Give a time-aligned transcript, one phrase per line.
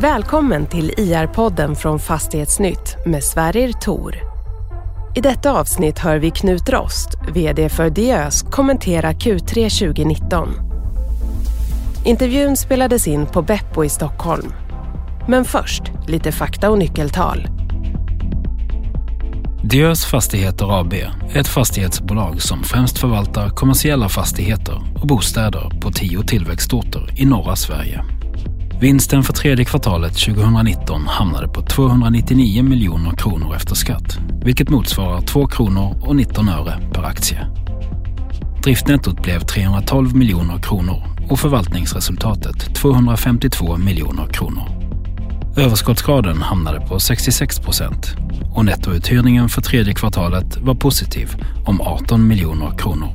[0.00, 4.16] Välkommen till IR-podden från Fastighetsnytt med Sverrir Tor.
[5.14, 10.48] I detta avsnitt hör vi Knut Rost, VD för Diös, kommentera Q3 2019.
[12.04, 14.52] Intervjun spelades in på Beppo i Stockholm.
[15.28, 17.46] Men först, lite fakta och nyckeltal.
[19.62, 26.22] Diös Fastigheter AB är ett fastighetsbolag som främst förvaltar kommersiella fastigheter och bostäder på tio
[26.22, 28.04] tillväxtorter i norra Sverige.
[28.80, 35.46] Vinsten för tredje kvartalet 2019 hamnade på 299 miljoner kronor efter skatt, vilket motsvarar 2
[35.46, 37.46] kronor och 19 öre per aktie.
[38.62, 44.64] Driftnettot blev 312 miljoner kronor och förvaltningsresultatet 252 miljoner kronor.
[45.56, 48.16] Överskottsgraden hamnade på 66 procent
[48.54, 51.28] och nettouthyrningen för tredje kvartalet var positiv
[51.66, 53.08] om 18 miljoner kronor.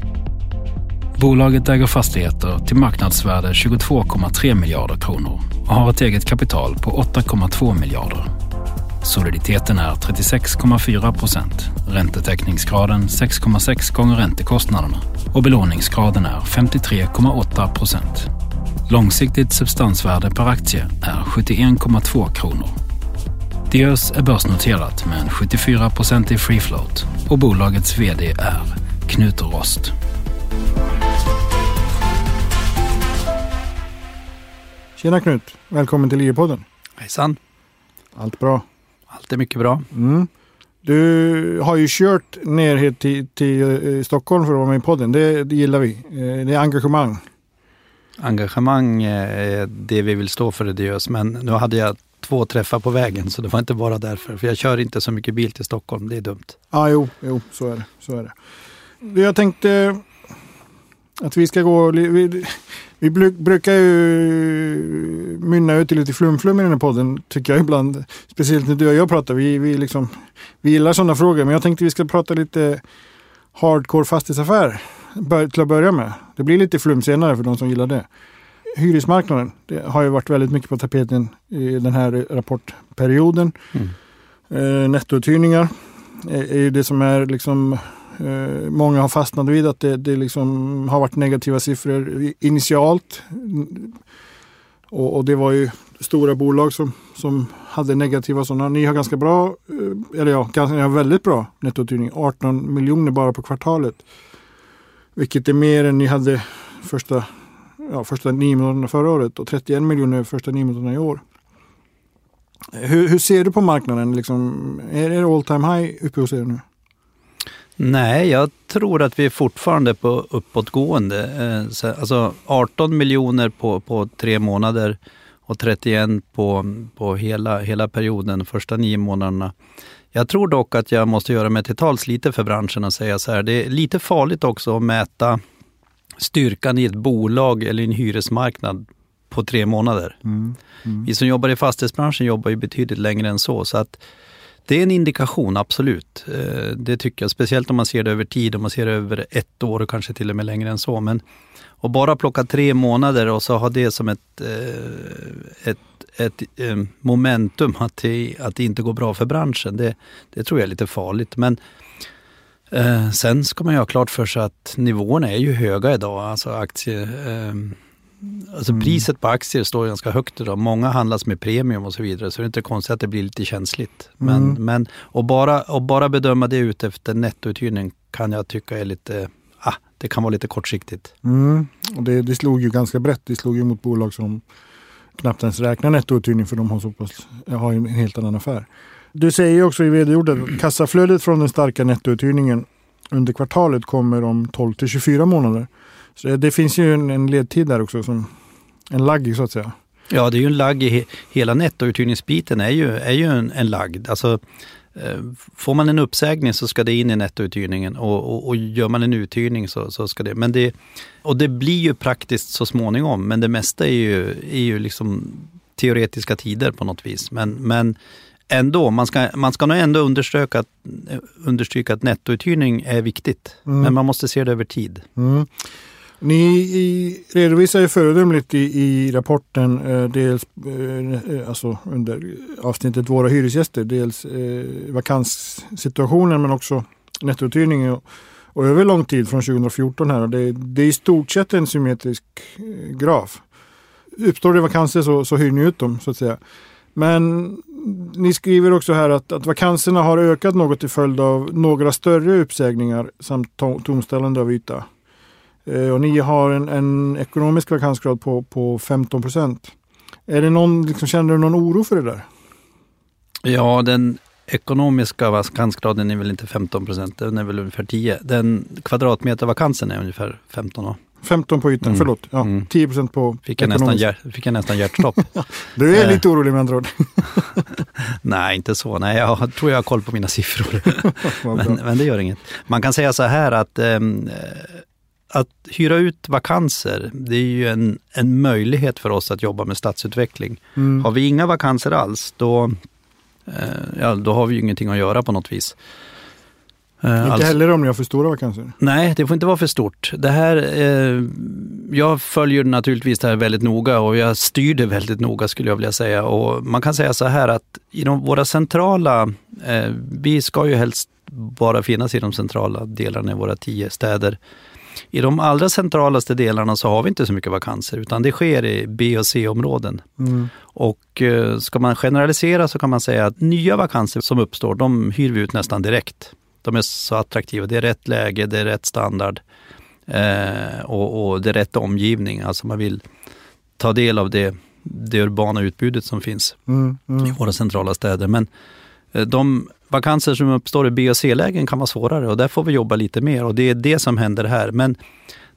[1.17, 7.79] Bolaget äger fastigheter till marknadsvärde 22,3 miljarder kronor och har ett eget kapital på 8,2
[7.79, 8.25] miljarder.
[9.03, 14.97] Soliditeten är 36,4 procent, räntetäckningsgraden 6,6 gånger räntekostnaderna
[15.33, 18.27] och belåningsgraden är 53,8 procent.
[18.89, 22.67] Långsiktigt substansvärde per aktie är 71,2 kronor.
[23.71, 28.61] Diös är börsnoterat med en 74% i free float och bolagets VD är
[29.07, 29.91] Knut Rost.
[35.03, 36.63] Tjena Knut, välkommen till IE-podden.
[36.95, 37.35] Hejsan.
[38.15, 38.61] Allt bra?
[39.05, 39.81] Allt är mycket bra.
[39.91, 40.27] Mm.
[40.81, 44.81] Du har ju kört ner hit till, till eh, Stockholm för att vara med i
[44.81, 45.11] podden.
[45.11, 45.91] Det, det gillar vi.
[45.91, 47.17] Eh, det är engagemang.
[48.17, 52.79] Engagemang är det vi vill stå för i Diös, men nu hade jag två träffar
[52.79, 54.37] på vägen så det var inte bara därför.
[54.37, 56.45] För jag kör inte så mycket bil till Stockholm, det är dumt.
[56.47, 59.21] Ja, ah, jo, jo så, är det, så är det.
[59.21, 60.01] Jag tänkte
[61.21, 61.91] att vi ska gå...
[61.91, 62.45] Vi,
[62.99, 68.03] vi brukar ju mynna ut i lite flumflum i den här podden, tycker jag ibland.
[68.27, 69.33] Speciellt när du och jag pratar.
[69.33, 70.09] Vi, vi, liksom,
[70.61, 72.81] vi gillar sådana frågor, men jag tänkte vi ska prata lite
[73.53, 74.81] hardcore fastighetsaffär
[75.51, 76.13] till att börja med.
[76.35, 78.05] Det blir lite flum senare för de som gillar det.
[78.77, 83.51] Hyresmarknaden det har ju varit väldigt mycket på tapeten i den här rapportperioden.
[83.71, 83.89] Mm.
[84.49, 85.67] Eh, nettouthyrningar
[86.29, 87.77] är, är det som är liksom
[88.19, 93.21] Eh, många har fastnat vid att det, det liksom har varit negativa siffror initialt.
[94.89, 95.69] Och, och, det var ju
[95.99, 98.69] stora bolag som, som hade negativa sådana.
[98.69, 102.11] Ni har ganska bra, eh, eller ja, ganska, ni har väldigt bra nettouthyrning.
[102.13, 103.95] 18 miljoner bara på kvartalet.
[105.13, 106.43] Vilket är mer än ni hade
[106.83, 107.23] första,
[107.91, 111.19] ja, första nio månaderna förra året och 31 miljoner första nio månaderna i år.
[112.73, 114.15] Eh, hur, hur ser du på marknaden?
[114.15, 116.59] Liksom, är det all time high uppe hos er nu?
[117.75, 121.23] Nej, jag tror att vi är fortfarande på uppåtgående.
[121.83, 124.97] Eh, alltså 18 miljoner på, på tre månader
[125.41, 129.53] och 31 på, på hela, hela perioden, de första nio månaderna.
[130.11, 133.19] Jag tror dock att jag måste göra mig till tals lite för branschen och säga
[133.19, 135.39] så här, det är lite farligt också att mäta
[136.17, 138.85] styrkan i ett bolag eller en hyresmarknad
[139.29, 140.17] på tre månader.
[140.23, 140.55] Mm.
[140.83, 141.05] Mm.
[141.05, 143.65] Vi som jobbar i fastighetsbranschen jobbar ju betydligt längre än så.
[143.65, 143.97] så att
[144.65, 146.25] det är en indikation, absolut.
[146.27, 148.91] Eh, det tycker jag, speciellt om man ser det över tid, om man ser det
[148.91, 151.01] över ett år och kanske till och med längre än så.
[151.01, 151.21] Men
[151.81, 155.77] att bara plocka tre månader och så ha det som ett, eh, ett,
[156.17, 159.95] ett, eh, momentum att det, att det inte går bra för branschen, det,
[160.33, 161.37] det tror jag är lite farligt.
[161.37, 161.57] Men
[163.13, 166.23] sen ska man ju ha klart för sig att nivåerna är ju höga idag.
[166.23, 167.07] Alltså aktie,
[168.55, 168.81] Alltså mm.
[168.81, 170.57] priset på aktier står ganska högt idag.
[170.57, 173.23] Många handlas med premium och så vidare, så det är inte konstigt att det blir
[173.23, 174.09] lite känsligt.
[174.17, 174.65] Men, mm.
[174.65, 179.29] men och bara, och bara bedöma det ut efter nettouthyrning kan jag tycka är lite,
[179.59, 181.13] ah, det kan vara lite kortsiktigt.
[181.23, 181.67] Mm.
[181.97, 183.21] Och det, det slog ju ganska brett.
[183.23, 184.41] Det slog ju mot bolag som
[185.15, 188.65] knappt ens räknar nettouthyrning för de har, så pass, har en helt annan affär.
[189.11, 192.65] Du säger ju också i vd-ordet att kassaflödet från den starka nettouthyrningen
[193.11, 195.67] under kvartalet kommer om 12 till 24 månader.
[196.15, 198.25] Så det finns ju en, en ledtid där också, som
[198.89, 199.71] en lagg så att säga.
[200.09, 203.69] Ja, det är ju en lagg i hela nettouthyrningsbiten är ju, är ju en, en
[203.69, 204.05] lagg.
[204.09, 204.39] Alltså,
[204.93, 205.19] eh,
[205.55, 209.03] får man en uppsägning så ska det in i nettouthyrningen och, och, och gör man
[209.03, 210.35] en uthyrning så, så ska det...
[210.35, 210.75] Men det,
[211.21, 215.31] och det blir ju praktiskt så småningom, men det mesta är ju, är ju liksom
[215.75, 217.31] teoretiska tider på något vis.
[217.31, 217.97] Men, men
[218.47, 220.67] ändå, man ska, man ska nog ändå understryka att,
[221.45, 223.55] understryka att nettouthyrning är viktigt.
[223.65, 223.81] Mm.
[223.81, 225.01] Men man måste se det över tid.
[225.17, 225.47] Mm.
[226.25, 233.27] Ni redovisar ju föredömligt i, i rapporten eh, dels eh, eh, alltså under avsnittet Våra
[233.27, 236.83] hyresgäster, dels eh, vakanssituationen men också
[237.21, 238.03] nettouthyrningen och,
[238.45, 240.21] och över lång tid från 2014 här.
[240.21, 242.23] Och det, det är i stort sett en symmetrisk
[242.57, 243.41] eh, graf.
[244.17, 246.37] Uppstår det vakanser så, så hyr ni ut dem så att säga.
[246.93, 247.51] Men
[248.15, 252.41] ni skriver också här att, att vakanserna har ökat något till följd av några större
[252.41, 254.83] uppsägningar samt tomställande av yta.
[255.65, 259.71] Eh, och ni har en, en ekonomisk vakansgrad på, på 15 procent.
[260.25, 262.25] Är det någon, liksom, känner du någon oro för det där?
[263.43, 268.19] Ja, den ekonomiska vakansgraden är väl inte 15 procent, den är väl ungefär 10.
[268.21, 270.83] Den kvadratmetervakansen är ungefär 15.
[270.85, 270.95] Då.
[271.21, 271.97] 15 på ytan, Mm.
[271.97, 272.19] förlåt.
[272.29, 272.65] Ja, Mm.
[272.65, 274.01] 10 procent på Fick jag, nästan, ekonomisk.
[274.25, 275.15] hjär, fick jag nästan hjärtstopp.
[275.75, 276.11] Du är Eh.
[276.13, 276.87] lite orolig med andra ord.
[278.21, 278.99] Nej, inte så.
[278.99, 280.81] Nej, jag tror jag har koll på mina siffror.
[281.55, 282.37] Men, men det gör inget.
[282.67, 283.99] Man kan säga så här att eh,
[285.35, 289.77] att hyra ut vakanser, det är ju en, en möjlighet för oss att jobba med
[289.77, 290.61] stadsutveckling.
[290.75, 291.05] Mm.
[291.05, 292.71] Har vi inga vakanser alls, då,
[293.45, 293.53] eh,
[293.99, 295.75] ja, då har vi ju ingenting att göra på något vis.
[297.01, 298.71] Eh, Inte alltså- heller om ni har för stora vakanser.
[298.77, 300.11] Nej, det får inte vara för stort.
[300.17, 301.23] Det här, eh,
[301.91, 305.75] jag följer naturligtvis det här väldigt noga och jag styr det väldigt noga skulle jag
[305.75, 306.23] vilja säga.
[306.23, 309.33] Och man kan säga så här att i de, våra centrala,
[309.65, 314.37] eh, vi ska ju helst bara finnas i de centrala delarna i våra tio städer.
[315.11, 318.65] I de allra centralaste delarna så har vi inte så mycket vakanser utan det sker
[318.65, 320.01] i B och C-områden.
[320.19, 320.49] Mm.
[320.61, 325.11] Och eh, ska man generalisera så kan man säga att nya vakanser som uppstår, de
[325.11, 326.31] hyr vi ut nästan direkt.
[326.61, 327.65] De är så attraktiva.
[327.67, 329.39] Det är rätt läge, det är rätt standard
[330.05, 332.41] eh, och, och det är rätt omgivning.
[332.41, 333.01] Alltså man vill
[333.77, 336.97] ta del av det, det urbana utbudet som finns Mm.
[337.07, 337.33] i Mm.
[337.33, 338.27] våra centrala städer.
[338.27, 338.47] Men
[339.11, 342.63] eh, de vakanser som uppstår i B och C-lägen kan vara svårare och där får
[342.63, 344.71] vi jobba lite mer och det är det som händer här.
[344.71, 344.95] Men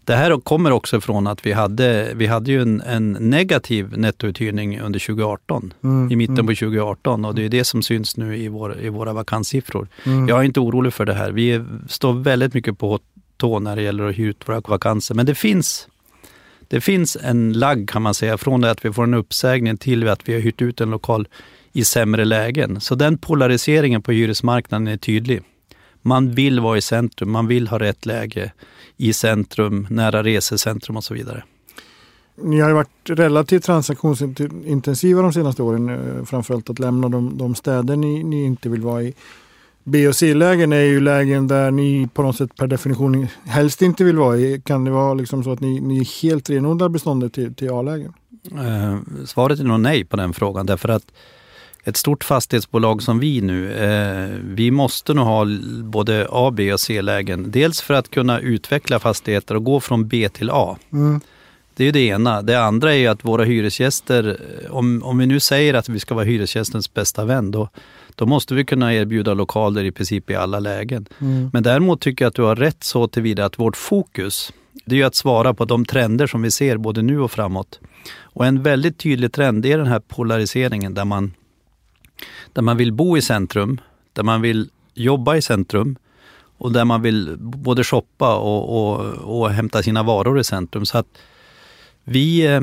[0.05, 4.81] det här kommer också från att vi hade, vi hade ju en, en negativ nettouthyrning
[4.81, 6.13] under 2018, Mm.
[6.13, 6.47] i mitten Mm.
[6.47, 9.89] på 2018 och det är det som syns nu i, vår, i våra vakanssiffror.
[10.05, 10.29] Mm.
[10.29, 11.31] Jag är inte orolig för det här.
[11.33, 12.99] Vi står väldigt mycket på
[13.37, 15.15] tå när det gäller att hyra ut våra vakanser.
[15.15, 15.89] Men det finns,
[16.69, 20.09] det finns en lagg kan man säga från det att vi får en uppsägning till
[20.09, 21.29] att vi har hyrt ut en lokal
[21.77, 22.81] i sämre lägen.
[22.81, 25.43] Så den polariseringen på hyresmarknaden är tydlig.
[26.03, 28.53] Man vill vara i centrum, man vill ha rätt läge
[28.97, 31.43] i centrum, nära resecentrum och så vidare.
[32.43, 35.89] Ni har ju varit relativt transaktionsintensiva de senaste åren.
[35.89, 39.15] eh, Framförallt att lämna de, de städer ni, ni inte vill vara i.
[39.85, 44.05] B och C-lägen är ju lägen där ni på något sätt per definition helst inte
[44.05, 44.61] vill vara i.
[44.65, 48.13] Kan det vara liksom så att ni, ni helt renodlar beståndet till, till A-lägen?
[48.53, 51.13] Eh, svaret är nog nej på den frågan därför att
[51.87, 55.47] ett stort fastighetsbolag som vi nu, eh, vi måste nog ha
[55.83, 57.51] både A, B och C-lägen.
[57.51, 60.77] Dels för att kunna utveckla fastigheter och gå från B till A.
[60.93, 61.21] Mm.
[61.77, 62.43] Det är ju det ena.
[62.43, 64.41] Det andra är ju att våra hyresgäster,
[64.71, 67.69] om, om vi nu säger att vi ska vara hyresgästens bästa vän, då,
[68.15, 71.07] då måste vi kunna erbjuda lokaler i princip i alla lägen.
[71.19, 71.51] Mm.
[71.53, 74.53] Men däremot tycker jag att du har rätt så tillvida att vårt fokus,
[74.85, 77.81] det är ju att svara på de trender som vi ser både nu och framåt.
[78.21, 81.35] Och en väldigt tydlig trend är den här polariseringen där man,
[82.53, 83.81] där man vill bo i centrum,
[84.13, 85.97] där man vill jobba i centrum
[86.59, 90.87] och där man vill både shoppa och, och, och hämta sina varor i centrum.
[90.87, 91.07] Så att
[92.05, 92.61] vi, eh,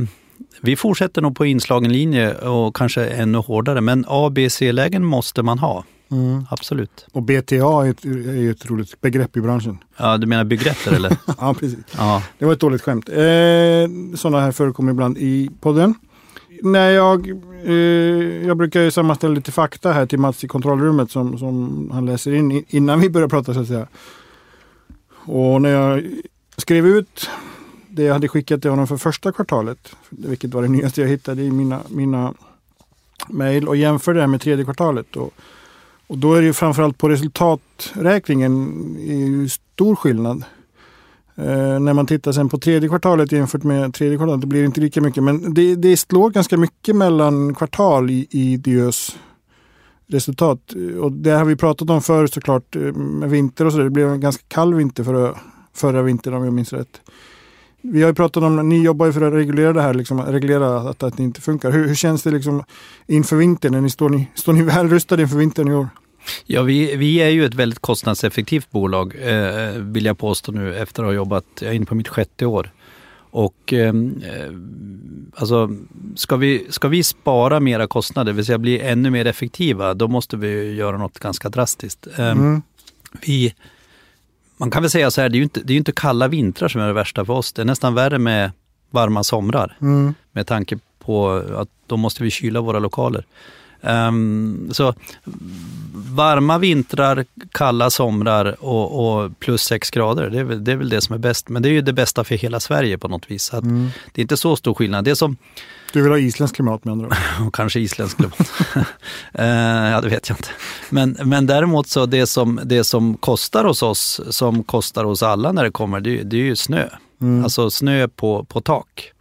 [0.61, 5.43] vi fortsätter nog på inslagen linje och kanske ännu hårdare, men A, B, C-lägen måste
[5.43, 5.83] man ha.
[6.11, 6.45] Mm.
[6.49, 7.07] Absolut.
[7.11, 9.77] Och BTA är ett, är ett roligt begrepp i branschen.
[9.97, 11.17] Ja, du menar byggrätter eller?
[11.37, 11.79] Ja, precis.
[11.97, 12.23] Ja.
[12.39, 13.09] Det var ett dåligt skämt.
[13.09, 15.95] Eh, sådana här förekommer ibland i podden.
[16.63, 17.29] När jag,
[17.63, 17.73] eh,
[18.47, 22.33] jag brukar ju sammanställa lite fakta här till Mats i kontrollrummet som, som han läser
[22.33, 23.87] in innan vi börjar prata så att säga.
[25.25, 26.03] Och när jag
[26.57, 27.29] skrev ut
[27.89, 31.43] det jag hade skickat till honom för första kvartalet, vilket var det nyaste jag hittade
[31.43, 32.33] i mina, mina
[33.29, 35.15] mejl och jämförde det här med tredje kvartalet.
[35.15, 35.33] Och,
[36.07, 40.43] och då är det ju framförallt på resultaträkningen är ju stor skillnad.
[41.35, 44.81] Eh, när man tittar sen på tredje kvartalet jämfört med tredje kvartalet, det blir inte
[44.81, 45.23] lika mycket.
[45.23, 49.17] Men det, det slår ganska mycket mellan kvartal i, i Diös
[50.07, 50.59] resultat.
[50.75, 53.77] Eh, och det har vi pratat om förr såklart eh, med vinter och så.
[53.77, 55.37] Det blev en ganska kall vinter förra,
[55.73, 57.01] förra vintern om jag minns rätt.
[57.81, 60.77] Vi har ju pratat om, ni jobbar ju för att reglera det här, liksom, reglera
[60.77, 61.71] att, att det inte funkar.
[61.71, 62.63] Hur, hur känns det liksom
[63.07, 63.83] inför vintern?
[63.83, 65.87] Ni står, ni, står ni väl rustade inför vintern i år?
[66.45, 71.03] Ja, vi, vi är ju ett väldigt kostnadseffektivt bolag, eh, vill jag påstå nu efter
[71.03, 72.71] att ha jobbat, jag är inne på mitt sjätte år.
[73.35, 73.93] Och eh,
[75.35, 75.69] alltså,
[76.15, 80.07] ska vi, ska vi spara mera kostnader, det vill säga bli ännu mer effektiva, då
[80.07, 82.07] måste vi göra något ganska drastiskt.
[82.17, 82.61] Eh, Mm.
[83.25, 83.53] vi,
[84.57, 86.67] man kan väl säga så här, det är ju inte, det är inte kalla vintrar
[86.67, 88.51] som är det värsta för oss, det är nästan värre med
[88.91, 90.13] varma somrar Mm.
[90.31, 93.25] med tanke på att då måste vi kyla våra lokaler.
[93.83, 94.93] Um, så
[95.93, 100.89] varma vintrar, kalla somrar och, och plus sex grader, det är, väl, det är väl
[100.89, 101.49] det som är bäst.
[101.49, 103.53] Men det är ju det bästa för hela Sverige på något vis.
[103.53, 103.89] Mm.
[104.11, 105.05] Det är inte så stor skillnad.
[105.05, 105.37] Det som,
[105.93, 107.15] Du vill ha isländsk klimat med andra ord?
[107.47, 108.51] och kanske isländsk klimat.
[109.33, 109.45] Eh,
[109.91, 110.49] ja, det vet jag inte.
[110.89, 115.51] Men, men däremot så det som, det som kostar hos oss, som kostar hos alla
[115.51, 116.87] när det kommer, det, det är ju snö.
[117.21, 117.43] Mm.
[117.43, 119.11] Alltså snö på, på tak.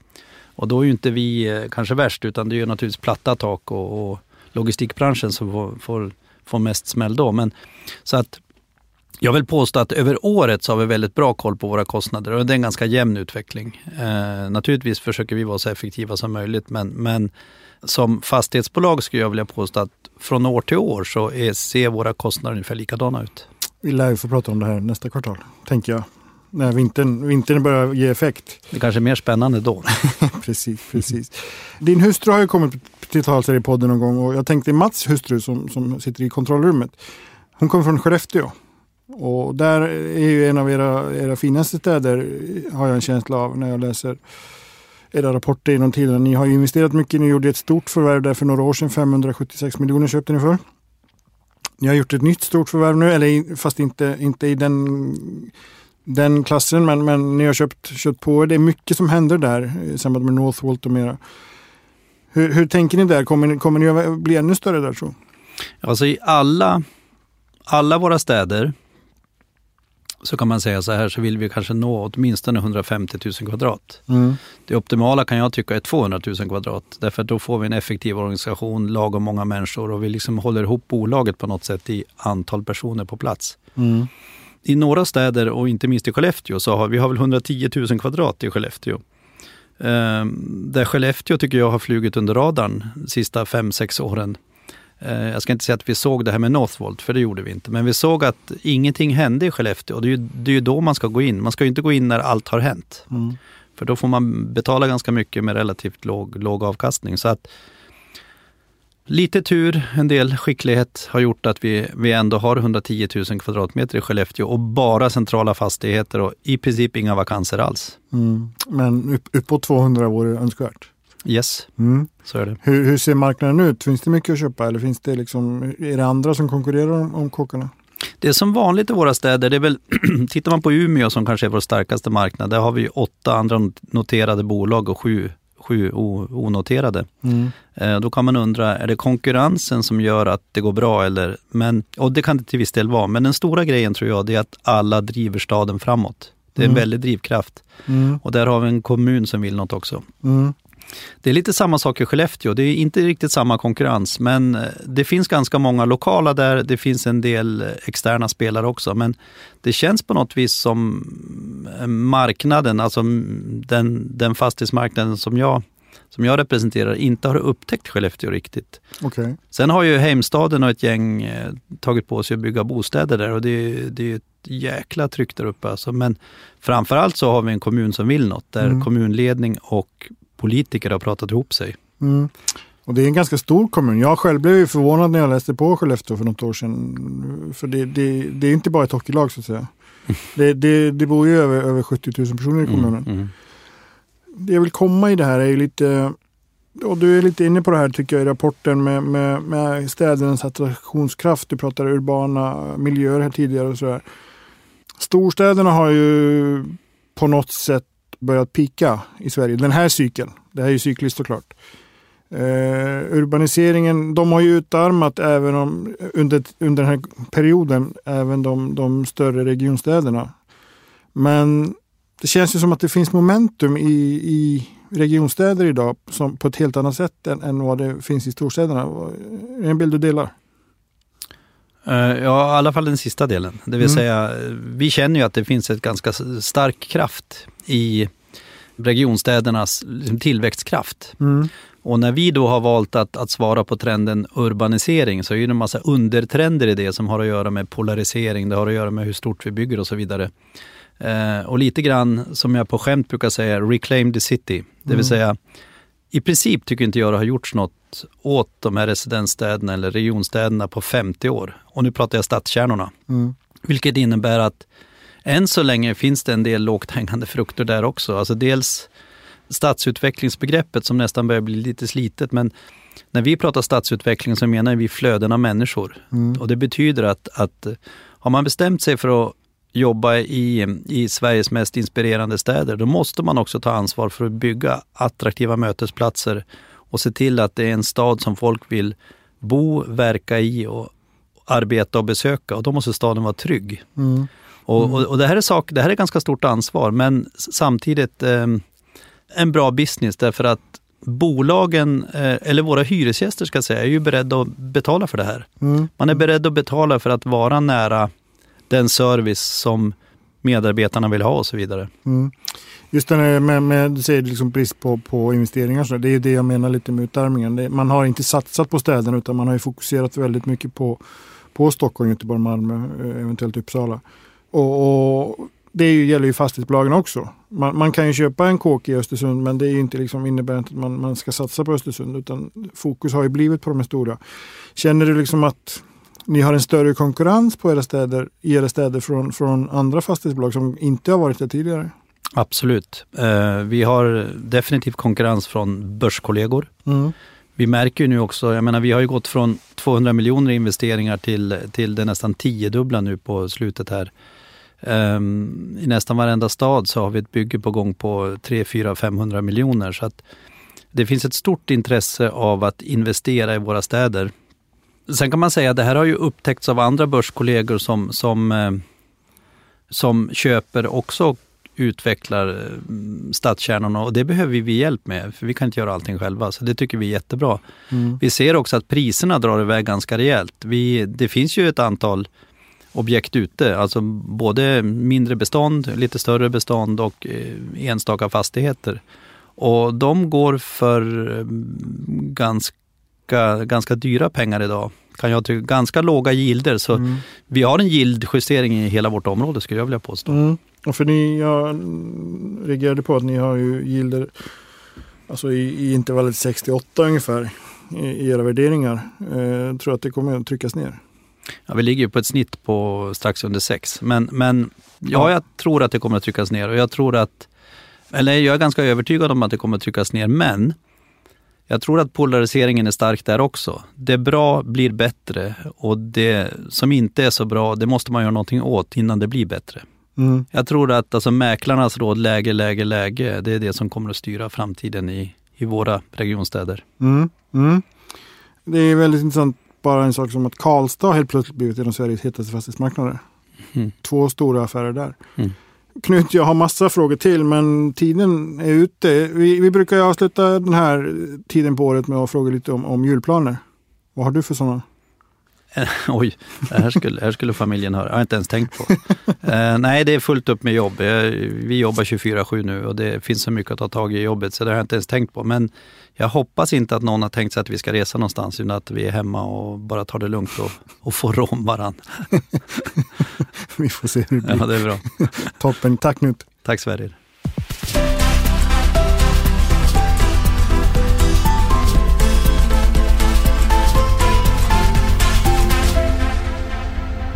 [0.56, 3.36] Och då är ju inte vi eh, kanske värst, utan det är ju naturligtvis platta
[3.36, 4.18] tak och, och
[4.52, 6.12] logistikbranschen som får, får,
[6.46, 7.32] får mest smäll då.
[7.32, 7.54] Men,
[8.02, 8.40] så att
[9.20, 12.32] jag vill påstå att över året så har vi väldigt bra koll på våra kostnader
[12.32, 13.82] och det är en ganska jämn utveckling.
[13.98, 17.30] Eh, naturligtvis försöker vi vara så effektiva som möjligt men, men
[17.84, 19.90] som fastighetsbolag skulle jag vilja påstå att
[20.20, 23.46] från år till år så är, ser våra kostnader ungefär likadana ut.
[23.80, 26.02] Vi lär ju få prata om det här nästa kvartal, tänker jag.
[26.50, 28.66] När vintern, vintern börjar ge effekt.
[28.70, 29.82] Det kanske är mer spännande då.
[30.44, 31.30] precis, precis.
[31.78, 32.74] Din hustru har ju kommit
[33.12, 36.24] till tals här i podden någon gång och jag tänkte Mats hustru som, som sitter
[36.24, 36.90] i kontrollrummet.
[37.52, 38.50] Hon kommer från Skellefteå.
[39.14, 42.16] Och där är ju en av era, era finaste städer
[42.72, 44.18] har jag en känsla av när jag läser
[45.12, 46.18] era rapporter genom tiderna.
[46.18, 47.20] Ni har ju investerat mycket.
[47.20, 48.90] Ni gjorde ett stort förvärv där för några år sedan.
[48.90, 50.58] 576 miljoner köpte ni för.
[51.78, 55.16] Ni har gjort ett nytt stort förvärv nu, eller fast inte, inte i den,
[56.04, 58.46] den klassen, men, men ni har köpt, köpt på er.
[58.46, 61.18] Det är mycket som händer där i samband med Northvolt och mera.
[62.32, 63.24] Hur, hur tänker ni där?
[63.24, 65.14] Kommer kommer ni bli ännu större där så?
[65.80, 66.82] Alltså i alla,
[67.64, 68.72] alla våra städer
[70.22, 74.02] så kan man säga så här så vill vi kanske nå åtminstone 150 000 kvadrat.
[74.08, 74.36] Mm.
[74.64, 76.84] Det optimala kan jag tycka är 200 000 kvadrat.
[77.00, 80.62] Därför att då får vi en effektiv organisation, lagom många människor och vi liksom håller
[80.62, 83.58] ihop bolaget på något sätt i antal personer på plats.
[83.74, 84.06] Mm.
[84.62, 88.00] I några städer och inte minst i Skellefteå så har vi har väl 110 000
[88.00, 89.00] kvadrat i Skellefteå.
[89.82, 90.34] Ehm,
[90.72, 94.36] där Skellefteå tycker jag har flugit under radarn de sista fem sex åren.
[94.98, 97.42] Eh, jag ska inte säga att vi såg det här med Northvolt, för det gjorde
[97.42, 97.70] vi inte.
[97.70, 99.96] Men vi såg att ingenting hände i Skellefteå.
[99.96, 101.42] Och det är ju, det är då man ska gå in.
[101.42, 103.06] Man ska ju inte gå in när allt har hänt.
[103.10, 103.36] Mm.
[103.76, 107.18] För då får man betala ganska mycket med relativt låg, låg avkastning.
[107.18, 107.48] Så att
[109.06, 113.98] lite tur, en del skicklighet har gjort att vi, vi ändå har 110 000 kvadratmeter
[113.98, 117.98] i Skellefteå och bara centrala fastigheter och i princip inga vakanser alls.
[118.12, 118.48] Mm.
[118.68, 120.88] Men upp, uppåt 200 vore önskvärt.
[121.24, 122.08] Yes, Mm.
[122.24, 122.56] så är det.
[122.62, 123.84] Hur, hur ser marknaden ut?
[123.84, 127.14] Finns det mycket att köpa eller finns det liksom, är det andra som konkurrerar om,
[127.14, 127.68] om kåkarna?
[128.18, 129.78] Det är som vanligt i våra städer, det är väl,
[130.30, 133.60] tittar man på Umeå som kanske är vår starkaste marknad, där har vi åtta andra
[133.80, 135.30] noterade bolag och sju,
[135.62, 137.04] sju onoterade.
[137.22, 137.50] Mm.
[137.74, 141.04] Eh, Då kan man undra, är det konkurrensen som gör att det går bra?
[141.04, 144.10] Eller, men, och det kan det till viss del vara, men den stora grejen tror
[144.10, 146.32] jag det är att alla driver staden framåt.
[146.54, 146.80] Det är en Mm.
[146.80, 147.62] väldig drivkraft.
[147.86, 148.18] Mm.
[148.22, 150.02] Och där har vi en kommun som vill något också.
[150.24, 150.54] Mm.
[151.20, 152.54] Det är lite samma sak i Skellefteå.
[152.54, 156.62] Det är inte riktigt samma konkurrens, men eh, det finns ganska många lokala där.
[156.62, 159.14] Det finns en del eh, externa spelare också, men
[159.60, 161.04] det känns på något vis som
[161.80, 165.62] eh, marknaden, alltså mm, den, den fastighetsmarknaden som jag,
[166.10, 168.80] som jag representerar, inte har upptäckt Skellefteå riktigt.
[169.02, 169.36] Okej.
[169.50, 173.30] Sen har ju Heimstaden och ett gäng eh, tagit på sig att bygga bostäder där
[173.30, 175.68] och det, är- det är ett jäkla tryck där uppe.
[175.68, 175.92] Alltså.
[175.92, 176.16] Men
[176.60, 178.80] framförallt så har vi en kommun som vill något, där Mm.
[178.82, 180.10] kommunledning och
[180.42, 181.76] politiker har pratat ihop sig.
[182.00, 182.28] Mm.
[182.84, 183.98] Och det är en ganska stor kommun.
[183.98, 187.52] Jag själv blev ju förvånad när jag läste på Skellefteå för något år sedan.
[187.54, 189.66] För det, det, det är inte bara ett hockeylag så att säga.
[190.34, 193.04] Det, det, det bor ju över, över 70 000 personer i kommunen.
[193.06, 193.28] Mm, mm.
[194.36, 196.12] Det jag vill komma i det här är ju lite,
[196.84, 199.90] och du är lite inne på det här tycker jag i rapporten med, med, med
[199.90, 201.48] städernas attraktionskraft.
[201.48, 204.02] Du pratade urbana miljöer här tidigare och sådär.
[204.98, 206.64] Storstäderna har ju
[207.14, 207.84] på något sätt
[208.22, 209.56] börjat pika i Sverige.
[209.56, 210.30] Den här cykeln.
[210.52, 211.54] Det här är ju cykliskt såklart.
[212.30, 217.00] Eh, urbaniseringen, de har ju utarmat även om, under, under den här
[217.30, 220.32] perioden även de, de större regionstäderna.
[221.12, 221.74] Men
[222.20, 223.92] det känns ju som att det finns momentum i,
[224.24, 228.32] i regionstäder idag som, på ett helt annat sätt än, än vad det finns i
[228.32, 228.82] storstäderna.
[228.82, 230.32] Är det en bild du delar?
[231.86, 233.58] Eh, Ja, i alla fall den sista delen.
[233.64, 233.96] Det vill Mm.
[233.96, 234.30] säga,
[234.76, 238.08] vi känner ju att det finns ett ganska stark kraft i
[238.76, 241.14] regionstädernas liksom, tillväxtkraft.
[241.20, 241.48] Mm.
[241.82, 245.44] Och när vi då har valt att, att svara på trenden urbanisering så är det
[245.44, 248.90] en massa undertrender i det som har att göra med polarisering, det har att göra
[248.90, 250.30] med hur stort vi bygger och så vidare.
[250.98, 254.64] Eh, och lite grann som jag på skämt brukar säga, reclaim the city.
[254.82, 255.04] Det vill Mm.
[255.04, 255.36] säga,
[256.14, 260.68] i princip tycker inte jag det har gjorts något åt de här residensstäderna eller regionstäderna
[260.68, 261.62] på 50 år.
[261.64, 262.90] Och nu pratar jag stadskärnorna.
[263.08, 263.34] Mm.
[263.62, 264.66] Vilket innebär att
[265.24, 268.16] än så länge finns det en del lågt hängande frukter där också.
[268.16, 268.88] Alltså dels
[269.48, 272.50] stadsutvecklingsbegreppet som nästan börjar bli lite slitet men
[273.10, 275.96] när vi pratar stadsutveckling så menar vi flöden av människor.
[276.12, 276.40] Mm.
[276.40, 277.66] Och det betyder att, att
[278.18, 279.32] har man bestämt sig för att
[279.72, 284.32] jobba i, i Sveriges mest inspirerande städer, då måste man också ta ansvar för att
[284.32, 288.94] bygga attraktiva mötesplatser och se till att det är en stad som folk vill
[289.38, 290.88] bo, verka i och
[291.44, 292.56] arbeta och besöka.
[292.56, 293.82] Och då måste staden vara trygg.
[293.96, 294.26] Mm.
[294.64, 298.22] Och, och, och, det, här är sak, det här är ganska stort ansvar, men samtidigt
[298.22, 298.46] eh,
[299.34, 300.60] en bra business därför att
[301.00, 305.24] bolagen, eh, eller våra hyresgäster ska jag säga, är ju beredda att betala för det
[305.24, 305.46] här.
[305.60, 305.88] Mm.
[305.96, 308.10] Man är beredd att betala för att vara nära
[308.72, 309.94] den service som
[310.40, 311.88] medarbetarna vill ha och så vidare.
[312.06, 312.30] Mm.
[312.90, 316.18] Just det här med, med du säger liksom brist på, på investeringar, så det är
[316.18, 317.56] det jag menar lite med utarmningen.
[317.56, 320.98] Det, man har inte satsat på städerna utan man har fokuserat väldigt mycket på,
[321.52, 324.00] på Stockholm, Göteborg, Malmö, eh, eventuellt Uppsala.
[324.50, 327.28] Och, och det gäller ju fastighetsbolagen också.
[327.48, 330.26] Man, man, kan ju köpa en kåk i Östersund men det är ju inte liksom
[330.26, 333.70] innebär inte att man, man ska satsa på Östersund utan fokus har ju blivit på
[333.70, 334.18] de stora.
[334.74, 335.82] Känner du liksom att
[336.24, 340.52] ni har en större konkurrens på era städer, i era städer från, från andra fastighetsbolag
[340.52, 341.90] som inte har varit där tidigare?
[342.34, 343.04] Absolut.
[343.18, 346.70] Eh, vi har definitivt konkurrens från börskollegor.
[346.86, 347.12] Mm.
[347.54, 351.16] Vi märker ju nu också, jag menar vi har ju gått från 200 miljoner investeringar
[351.16, 354.12] till, till det nästan tiodubbla nu på slutet här.
[354.80, 358.94] Um, I nästan varenda stad så har vi ett bygge på gång på 3, 4,
[358.94, 359.92] 500 miljoner.
[359.92, 360.22] Så att
[360.90, 364.30] det finns ett stort intresse av att investera i våra städer.
[365.08, 368.52] Sen kan man säga att det här har ju upptäckts av andra börskollegor som, som,
[368.52, 368.70] eh,
[369.90, 371.36] som köper också
[371.76, 376.18] utvecklar eh, stadskärnorna och det behöver vi hjälp med för vi kan inte göra allting
[376.18, 376.52] själva.
[376.52, 377.58] Så det tycker vi är jättebra.
[377.88, 378.18] Mm.
[378.20, 380.54] Vi ser också att priserna drar iväg ganska rejält.
[380.64, 382.28] Vi, det finns ju ett antal
[382.92, 389.00] objekt ute, alltså både mindre bestånd, lite större bestånd och eh, enstaka fastigheter.
[389.54, 391.44] Och de går för eh,
[393.26, 394.90] ganska, ganska dyra pengar idag.
[395.16, 395.66] Kan jag tycka.
[395.66, 396.78] Ganska låga gilder.
[396.78, 397.16] Så mm.
[397.46, 400.32] vi har en gildjustering i hela vårt område skulle jag vilja påstå.
[400.32, 400.58] Mm.
[400.86, 401.80] Och för ni, jag
[402.68, 404.28] reagerade på att ni har ju gilder
[405.28, 407.50] alltså i, i intervallet 68 ungefär
[407.90, 409.00] i, i era värderingar.
[409.20, 410.98] Eh, tror att det kommer att tryckas ner?
[411.66, 414.02] Ja, vi ligger på ett snitt på strax under 6.
[414.02, 417.48] Men, men ja, jag tror att det kommer att tryckas ner och jag tror att,
[418.10, 420.74] eller jag är ganska övertygad om att det kommer att tryckas ner, men
[421.72, 423.82] jag tror att polariseringen är stark där också.
[423.94, 428.30] Det bra blir bättre och det som inte är så bra, det måste man göra
[428.30, 429.82] någonting åt innan det blir bättre.
[430.16, 430.44] Mm.
[430.50, 434.16] Jag tror att alltså, mäklarnas råd läge, läge, läge, det är det som kommer att
[434.16, 436.84] styra framtiden i, i våra regionstäder.
[437.00, 437.30] Mm.
[437.54, 437.82] Mm.
[438.64, 441.92] Det är väldigt intressant, bara en sak som att Karlstad helt plötsligt blivit en av
[441.92, 443.18] Sveriges hetaste fastighetsmarknader.
[443.72, 443.92] Mm.
[444.02, 445.14] Två stora affärer där.
[446.02, 449.28] Knut, jag har massa frågor till men tiden är ute.
[449.28, 451.14] Vi, vi brukar avsluta den här
[451.48, 453.56] tiden på året med att fråga lite om, om julplaner.
[454.14, 454.82] Vad har du för sådana?
[456.08, 456.36] Oj,
[456.70, 458.08] det här skulle, här skulle familjen höra.
[458.08, 458.92] Jag har inte ens tänkt på.
[458.92, 460.92] uh, nej, det är fullt upp med jobb.
[460.98, 464.54] Vi jobbar 24-7 nu och det finns så mycket att ta tag i i jobbet
[464.54, 465.44] så det har jag inte ens tänkt på.
[465.44, 465.70] Men
[466.14, 468.90] jag hoppas inte att någon har tänkt sig att vi ska resa någonstans utan att
[468.90, 472.04] vi är hemma och bara tar det lugnt och, och får om varandra.
[473.76, 474.56] vi får se hur det blir.
[474.56, 474.98] Ja, det är bra.
[475.58, 475.96] Toppen.
[475.96, 476.46] Tack Knut.
[476.62, 477.21] Tack Sverrir.